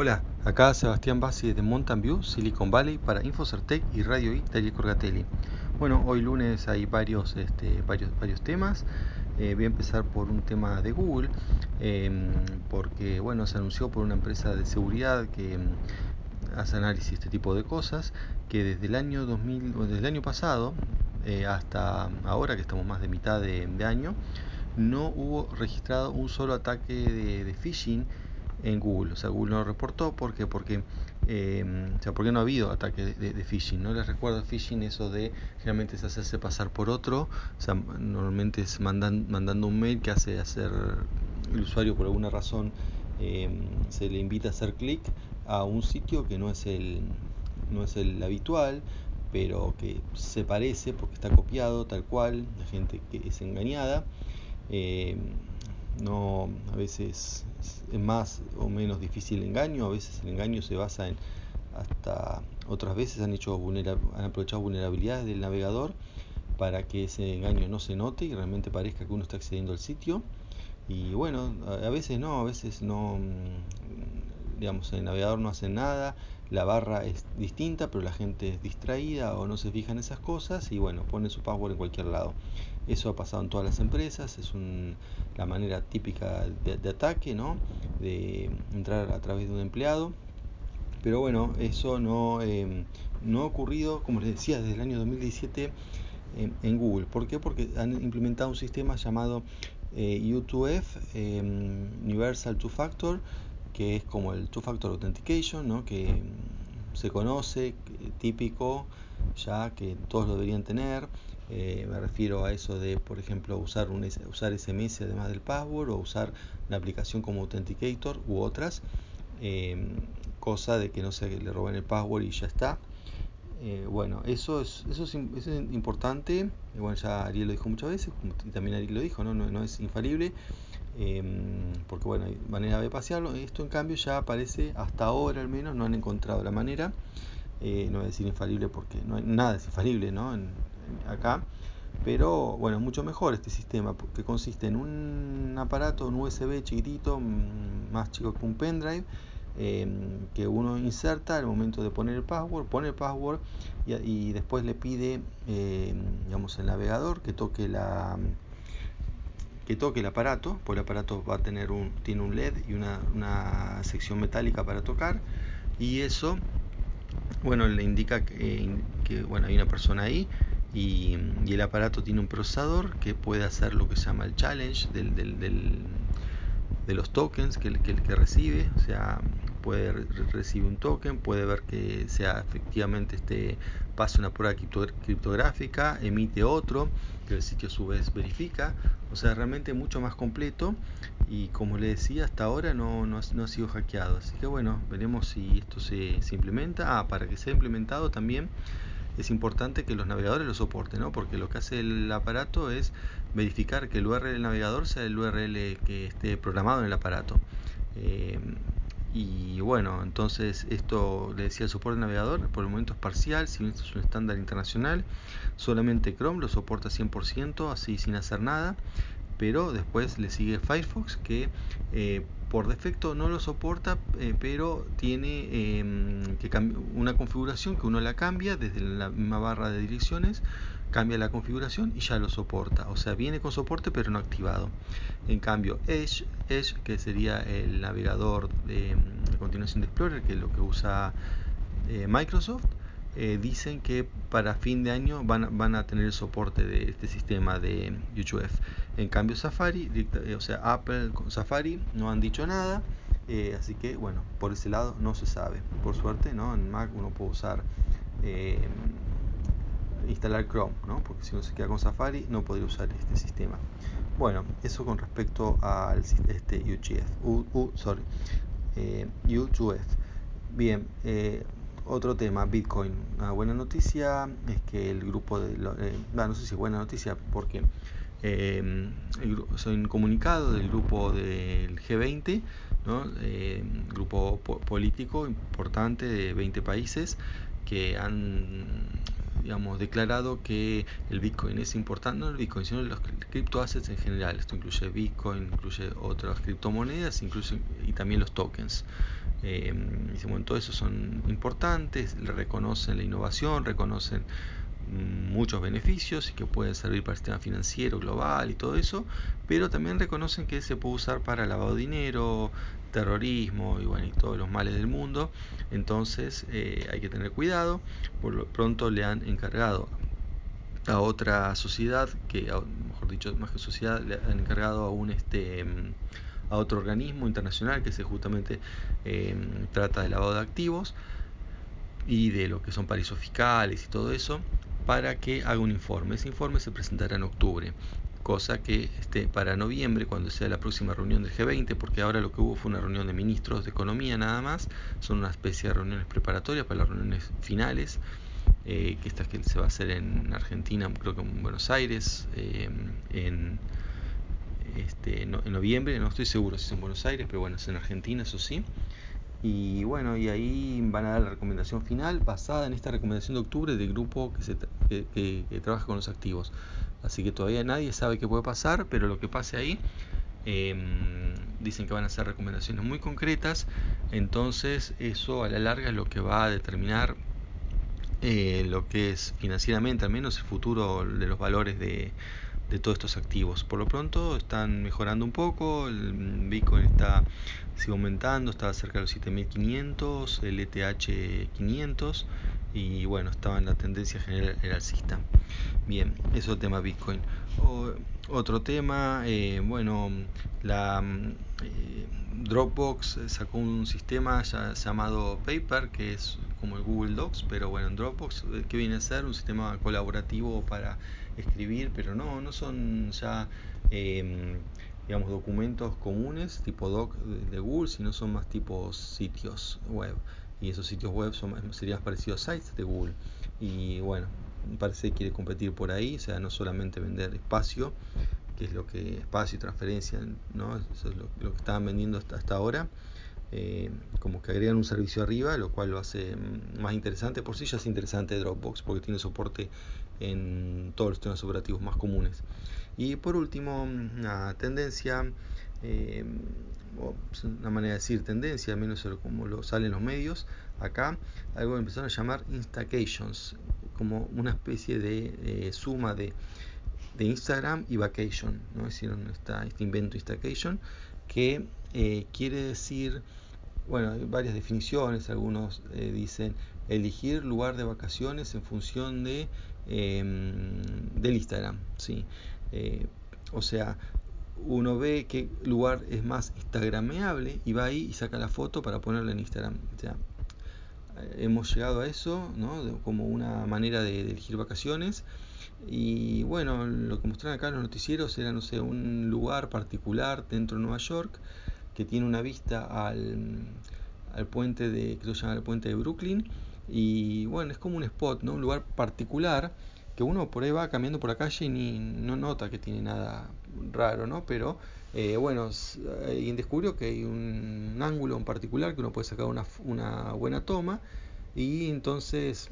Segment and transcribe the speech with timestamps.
[0.00, 4.72] Hola, acá Sebastián Bassi de Mountain View, Silicon Valley para Infocertec y Radio I Taller
[4.72, 5.24] Corgatelli.
[5.80, 8.84] Bueno, hoy lunes hay varios, este, varios, varios temas.
[9.40, 11.30] Eh, voy a empezar por un tema de Google,
[11.80, 12.30] em,
[12.70, 15.62] porque bueno, se anunció por una empresa de seguridad que em,
[16.56, 18.12] hace análisis de este tipo de cosas,
[18.48, 20.74] que desde el año 2000, desde el año pasado
[21.24, 24.14] eh, hasta ahora, que estamos más de mitad de, año,
[24.76, 28.06] no hubo registrado un solo ataque de, de phishing
[28.62, 29.12] en Google.
[29.12, 30.82] O sea, Google no lo reportó porque, porque,
[31.26, 33.82] eh, o sea, porque no ha habido ataque de, phishing.
[33.82, 37.28] No les recuerdo phishing eso de generalmente es hacerse pasar por otro.
[37.58, 40.70] O sea, normalmente es mandan, mandando un mail que hace hacer
[41.52, 42.72] el usuario por alguna razón
[43.20, 43.48] eh,
[43.88, 45.00] se le invita a hacer clic
[45.46, 47.00] a un sitio que no es el
[47.70, 48.82] no es el habitual
[49.32, 54.04] pero que se parece porque está copiado tal cual la gente que es engañada
[54.70, 55.16] eh,
[56.00, 57.44] no a veces
[57.92, 61.16] es más o menos difícil el engaño, a veces el engaño se basa en
[61.74, 63.54] hasta otras veces han hecho
[64.14, 65.92] han aprovechado vulnerabilidades del navegador
[66.56, 69.78] para que ese engaño no se note y realmente parezca que uno está accediendo al
[69.78, 70.22] sitio
[70.88, 76.16] y bueno, a veces no, a veces no mm, digamos el navegador no hace nada,
[76.50, 80.18] la barra es distinta pero la gente es distraída o no se fija en esas
[80.18, 82.34] cosas y bueno, pone su password en cualquier lado.
[82.88, 84.52] Eso ha pasado en todas las empresas, es
[85.36, 87.58] la manera típica de, ataque, ¿no?
[88.00, 90.12] de entrar a través de un empleado.
[91.02, 92.84] Pero bueno, eso no, em,
[93.34, 95.70] ha ocurrido, como les decía, desde el año 2017
[96.62, 97.06] en, Google.
[97.06, 97.38] ¿Por qué?
[97.38, 99.42] Porque han implementado un sistema llamado
[99.94, 100.82] eh, U2F,
[101.14, 103.20] em, Universal Two Factor,
[103.74, 105.84] que es como el Two Factor Authentication, ¿no?
[105.84, 106.22] que em,
[106.94, 107.74] se conoce,
[108.18, 108.86] típico,
[109.36, 111.06] ya que todos lo deberían tener.
[111.50, 115.90] Eh, me refiero a eso de, por ejemplo, usar, un, usar SMS además del password
[115.90, 116.32] o usar
[116.68, 118.82] la aplicación como Authenticator u otras.
[119.40, 119.88] Em,
[120.40, 122.78] cosa de que no se le roben el password y ya está.
[123.60, 126.50] Eh, bueno, eso es, eso es, importante.
[126.74, 128.12] Bueno, ya Ariel lo dijo muchas veces,
[128.44, 130.32] y también Ariel lo dijo, no, no, es infalible.
[130.98, 133.34] Em, porque bueno, hay manera de pasearlo.
[133.34, 136.92] Esto en cambio ya aparece, hasta ahora al menos, no han encontrado la manera.
[137.60, 140.32] Eh, no voy a decir infalible porque no hay, nada es infalible ¿no?
[141.08, 141.42] acá,
[142.04, 147.20] pero bueno, mucho mejor este sistema que consiste en un aparato, un USB chiquitito,
[147.92, 149.04] más chico que un pendrive,
[149.58, 153.40] em, que uno inserta al momento de poner el password, pone el password
[153.86, 158.16] y, después le pide, em, digamos, el navegador que toque la
[159.66, 162.72] que toque el aparato, pues el aparato va a tener un, tiene un LED y
[162.72, 165.20] una, una sección metálica para tocar
[165.78, 166.38] y eso
[167.42, 168.82] bueno le indica que,
[169.26, 170.28] bueno hay una persona ahí
[170.74, 171.16] y,
[171.48, 175.14] el aparato tiene un procesador que puede hacer lo que se llama el challenge del,
[175.14, 179.20] de los tokens que, que, que recibe, o sea,
[179.60, 183.58] puede recibir un token, puede ver que sea efectivamente este
[183.94, 186.88] pase una prueba criptográfica, emite otro,
[187.26, 188.74] que el sitio a su vez verifica,
[189.10, 190.74] o sea, realmente mucho más completo
[191.30, 195.28] y como le decía, hasta ahora no, no, ha sido hackeado, así que bueno, veremos
[195.28, 196.98] si esto se, se implementa.
[196.98, 198.48] Ah, para que sea implementado también
[199.18, 201.12] es importante que los navegadores lo soporten, ¿no?
[201.12, 202.92] porque lo que hace el aparato es
[203.34, 207.36] verificar que el URL del navegador sea el URL que esté programado en el aparato.
[207.96, 208.38] Eh,
[209.12, 213.60] y bueno, entonces esto le decía el soporte navegador, por el momento es parcial, si
[213.60, 215.04] bien esto es un estándar internacional,
[215.56, 218.76] solamente Chrome lo soporta 100%, así sin hacer nada,
[219.38, 221.48] pero después le sigue Firefox que
[221.92, 226.36] eh, por defecto no lo soporta, eh, pero tiene em,
[226.94, 230.42] una configuración que uno la cambia desde la misma barra de direcciones,
[230.90, 232.88] cambia la configuración y ya lo soporta.
[232.88, 234.70] O sea, viene con soporte pero no activado.
[235.28, 238.96] En cambio, Edge, Edge que sería el navegador de,
[239.38, 241.12] continuación de Explorer, que es lo que usa
[241.88, 242.64] eh, Microsoft,
[243.20, 247.08] eh, dicen que para fin de año van, van, a tener el soporte de este
[247.08, 248.60] sistema de UHF.
[248.96, 252.80] En cambio Safari, eh, o sea Apple con Safari no han dicho nada,
[253.26, 255.62] eh, así que bueno, por ese lado no se sabe.
[255.82, 256.54] Por suerte, ¿no?
[256.54, 257.64] En Mac uno puede usar
[260.06, 261.02] instalar Chrome, ¿no?
[261.02, 263.58] porque si uno se queda con Safari no podría usar este sistema.
[264.16, 268.02] Bueno, eso con respecto al este UHF, sorry,
[269.26, 269.80] U2F.
[270.56, 270.86] Bien,
[271.88, 272.92] otro tema, Bitcoin.
[273.18, 275.54] Una buena noticia es que el grupo de...
[275.54, 277.62] Eh, no sé si es buena noticia porque
[278.22, 278.90] eh,
[279.56, 282.42] soy un comunicado del grupo del G20,
[282.86, 283.04] ¿no?
[283.20, 287.16] Eh, grupo político importante de 20 países
[287.64, 288.86] que han
[289.42, 293.00] digamos, declarado que el Bitcoin es importante, no el Bitcoin, sino los
[293.30, 294.38] criptoassets en general.
[294.38, 298.84] Esto incluye Bitcoin, incluye otras criptomonedas, incluye y también los tokens.
[299.42, 299.72] Eh,
[300.28, 304.24] bueno, todo eso son importantes, reconocen la innovación, reconocen
[304.88, 309.04] muchos beneficios y que pueden servir para el sistema financiero global y todo eso,
[309.46, 312.50] pero también reconocen que se puede usar para lavado de dinero,
[312.92, 315.30] terrorismo y bueno y todos los males del mundo.
[315.70, 317.80] Entonces eh, hay que tener cuidado.
[318.20, 319.88] Por lo pronto le han encargado
[320.86, 322.50] a otra sociedad que,
[322.88, 325.64] mejor dicho, más que sociedad, le han encargado a un este
[326.50, 328.58] a otro organismo internacional que se justamente
[329.04, 329.36] eh,
[329.72, 330.94] trata de lavado de activos
[332.06, 334.40] y de lo que son paraísos fiscales y todo eso
[334.88, 336.14] para que haga un informe.
[336.14, 337.74] Ese informe se presentará en octubre,
[338.22, 342.32] cosa que este, para noviembre, cuando sea la próxima reunión del G20, porque ahora lo
[342.32, 344.66] que hubo fue una reunión de ministros de economía nada más,
[345.00, 347.98] son una especie de reuniones preparatorias para las reuniones finales,
[348.64, 352.26] eh, que esta que se va a hacer en Argentina, creo que en Buenos Aires,
[352.34, 352.70] eh,
[353.10, 353.58] en,
[354.74, 357.76] este, en noviembre, no estoy seguro si es en Buenos Aires, pero bueno, es en
[357.76, 358.64] Argentina, eso sí.
[359.42, 363.40] Y bueno, y ahí van a dar la recomendación final basada en esta recomendación de
[363.40, 366.52] octubre del grupo que, se, trabaja con los activos.
[367.02, 369.78] Así que todavía nadie sabe qué puede pasar, pero lo que pase ahí,
[370.44, 373.66] em, dicen que van a ser recomendaciones muy concretas,
[374.10, 377.14] entonces eso a la larga es lo que va a determinar
[378.22, 382.12] eh, lo que es financieramente, al menos el futuro de los valores de,
[382.70, 383.64] de todos estos activos.
[383.64, 386.12] Por lo pronto están mejorando un poco, el
[386.48, 387.24] Bitcoin está
[387.76, 392.26] sigue aumentando, estaba cerca de los 7500, el ETH 500
[392.74, 395.18] y bueno, estaba en la tendencia general alcista.
[395.86, 397.20] Bien, eso es el tema Bitcoin.
[398.28, 400.10] Otro tema, eh, bueno,
[400.62, 401.02] la
[401.62, 402.06] eh,
[402.44, 407.96] Dropbox sacó un sistema llamado Paper, que es como el Google Docs, pero bueno, en
[407.96, 410.98] Dropbox, eh, que viene a ser un sistema colaborativo para
[411.36, 413.48] escribir, pero no, no son ya
[413.90, 420.14] digamos documentos comunes tipo doc de Google, sino son más tipos sitios web
[420.60, 423.14] y esos sitios web son, serían parecidos a sites de Google.
[423.60, 424.26] Y bueno,
[424.78, 427.92] parece que quiere competir por ahí, o sea, no solamente vender espacio,
[428.56, 430.20] que es lo que espacio y transferencia,
[430.54, 430.76] ¿no?
[430.76, 432.88] Eso es lo, que estaban vendiendo hasta, hasta ahora.
[433.50, 437.42] Eh, como que agregan un servicio arriba, lo cual lo hace mm, más interesante.
[437.42, 439.70] Por sí ya es interesante Dropbox porque tiene soporte
[440.20, 442.42] en todos los sistemas operativos más comunes.
[442.96, 445.32] Y por último, mm, una tendencia
[445.82, 446.24] eh,
[447.44, 450.46] una manera de decir tendencia, al menos como lo salen los medios,
[450.80, 451.16] acá
[451.54, 453.56] algo que empezaron a llamar instacations,
[453.98, 456.32] como una especie de suma de,
[457.18, 458.88] de, Instagram y vacation, ¿no?
[458.88, 460.80] hicieron esta, este invento instacation,
[461.26, 463.22] que eh, quiere decir,
[463.88, 466.54] bueno, hay varias definiciones, algunos eh, dicen
[466.88, 469.48] elegir lugar de vacaciones en función de
[469.86, 470.82] em,
[471.14, 472.24] del Instagram, ¿sí?
[472.72, 473.06] Eh,
[473.52, 473.96] o sea,
[474.66, 479.00] uno ve qué lugar es más instagrameable y va ahí y saca la foto para
[479.00, 479.74] ponerla en Instagram.
[479.74, 480.12] O eh,
[481.36, 482.98] hemos llegado a eso, ¿no?
[483.04, 485.24] como una manera de, elegir vacaciones.
[485.86, 490.46] Y bueno, lo que mostraron acá en los noticieros era, no sé, un lugar particular
[490.48, 491.38] dentro de Nueva York
[491.94, 493.66] que tiene una vista al,
[494.34, 496.48] al puente de, creo que se llama el puente de Brooklyn.
[496.88, 498.54] Y bueno, es como un spot, ¿no?
[498.54, 499.72] Un lugar particular
[500.18, 503.02] que uno por ahí va caminando por la calle y ni, no nota que tiene
[503.02, 503.50] nada
[503.92, 504.44] raro, ¿no?
[504.46, 504.78] Pero
[505.14, 505.70] eh, bueno,
[506.26, 510.60] alguien descubrió que hay un, ángulo en particular que uno puede sacar una, una buena
[510.60, 511.00] toma
[511.54, 512.70] y entonces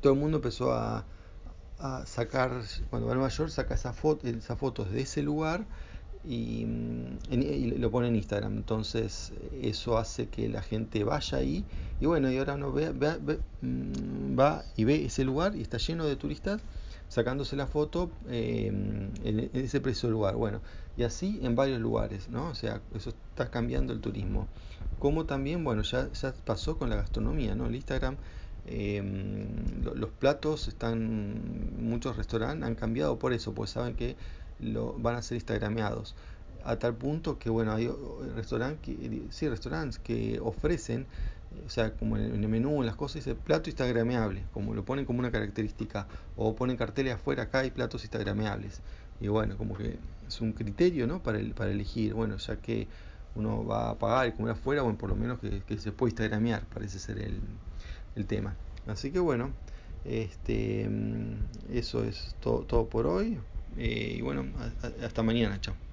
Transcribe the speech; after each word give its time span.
todo 0.00 0.12
el 0.12 0.18
mundo 0.18 0.38
empezó 0.38 0.72
a, 0.72 1.04
sacar, 2.06 2.62
cuando 2.90 3.06
va 3.06 3.12
a 3.12 3.16
Nueva 3.16 3.30
saca 3.30 3.74
esa 3.74 3.92
foto, 3.92 4.26
esas 4.26 4.58
fotos 4.58 4.90
de 4.90 5.02
ese 5.02 5.22
lugar 5.22 5.64
y, 6.24 6.66
lo 7.78 7.90
pone 7.90 8.08
en 8.08 8.16
Instagram. 8.16 8.56
Entonces 8.56 9.32
eso 9.62 9.96
hace 9.96 10.28
que 10.28 10.48
la 10.48 10.62
gente 10.62 11.04
vaya 11.04 11.38
ahí 11.38 11.64
y 12.00 12.06
bueno, 12.06 12.30
y 12.30 12.38
ahora 12.38 12.54
uno 12.54 12.72
ve, 12.72 12.90
mm, 12.92 14.38
va 14.38 14.64
y 14.76 14.84
ve 14.84 15.04
ese 15.04 15.24
lugar 15.24 15.54
y 15.54 15.62
está 15.62 15.78
lleno 15.78 16.04
de 16.06 16.16
turistas 16.16 16.60
sacándose 17.08 17.56
la 17.56 17.66
foto 17.66 18.10
eh, 18.28 18.66
en, 18.68 19.50
ese 19.54 19.80
preciso 19.80 20.10
lugar. 20.10 20.36
Bueno, 20.36 20.60
y 20.96 21.02
así 21.02 21.40
en 21.42 21.56
varios 21.56 21.80
lugares, 21.80 22.28
¿no? 22.28 22.48
O 22.48 22.54
sea, 22.54 22.80
eso 22.94 23.10
está 23.10 23.50
cambiando 23.50 23.92
el 23.92 24.00
turismo. 24.00 24.46
Como 24.98 25.26
también, 25.26 25.64
bueno, 25.64 25.82
ya, 25.82 26.08
pasó 26.44 26.76
con 26.76 26.90
la 26.90 26.96
gastronomía, 26.96 27.54
¿no? 27.54 27.66
El 27.66 27.76
Instagram, 27.76 28.16
eh, 28.66 29.02
los 29.82 30.10
platos 30.10 30.68
están, 30.68 31.40
muchos 31.78 32.16
restaurantes 32.16 32.66
han 32.66 32.74
cambiado 32.74 33.18
por 33.18 33.32
eso, 33.32 33.54
pues 33.54 33.70
saben 33.70 33.94
que 33.94 34.16
lo, 34.60 34.94
van 34.94 35.16
a 35.16 35.22
ser 35.22 35.36
instagrameados. 35.36 36.14
A 36.64 36.76
tal 36.76 36.94
punto 36.94 37.38
que, 37.38 37.48
bueno, 37.48 37.72
hay 37.72 37.88
restaurantes 38.34 38.80
que, 38.82 39.22
sí, 39.30 39.48
restaurantes 39.48 39.98
que 39.98 40.40
ofrecen, 40.42 41.06
o 41.64 41.70
sea, 41.70 41.92
como 41.92 42.16
en 42.16 42.42
el 42.42 42.48
menú, 42.48 42.80
en 42.80 42.86
las 42.86 42.96
cosas, 42.96 43.24
dice 43.24 43.34
plato 43.34 43.70
instagrameable, 43.70 44.44
como 44.52 44.74
lo 44.74 44.84
ponen 44.84 45.04
como 45.04 45.18
una 45.20 45.30
característica, 45.30 46.06
o 46.36 46.54
ponen 46.54 46.76
carteles 46.76 47.14
afuera, 47.14 47.44
acá 47.44 47.60
hay 47.60 47.70
platos 47.70 48.04
instagrameables. 48.04 48.80
Y 49.20 49.28
bueno, 49.28 49.56
como 49.56 49.76
que 49.76 49.98
es 50.26 50.40
un 50.40 50.52
criterio, 50.52 51.06
¿no? 51.06 51.22
Para, 51.22 51.38
el, 51.38 51.52
para 51.54 51.70
elegir, 51.70 52.14
bueno, 52.14 52.36
ya 52.36 52.56
que 52.56 52.86
uno 53.34 53.64
va 53.64 53.90
a 53.90 53.98
pagar 53.98 54.28
y 54.28 54.32
comer 54.32 54.52
afuera, 54.52 54.82
bueno, 54.82 54.98
por 54.98 55.08
lo 55.08 55.16
menos 55.16 55.38
que, 55.40 55.62
que 55.66 55.78
se 55.78 55.92
puede 55.92 56.10
instagramear, 56.10 56.64
parece 56.66 56.98
ser 56.98 57.18
el, 57.18 57.40
tema. 58.26 58.56
Así 58.88 59.12
que 59.12 59.20
bueno, 59.20 59.52
este, 60.04 60.88
mm, 60.88 61.72
eso 61.72 62.02
es 62.02 62.34
todo, 62.40 62.62
todo 62.62 62.88
por 62.88 63.06
hoy. 63.06 63.38
Eh, 63.76 64.16
y 64.18 64.22
bueno, 64.22 64.44
hasta 65.02 65.22
mañana, 65.22 65.60
chao. 65.60 65.87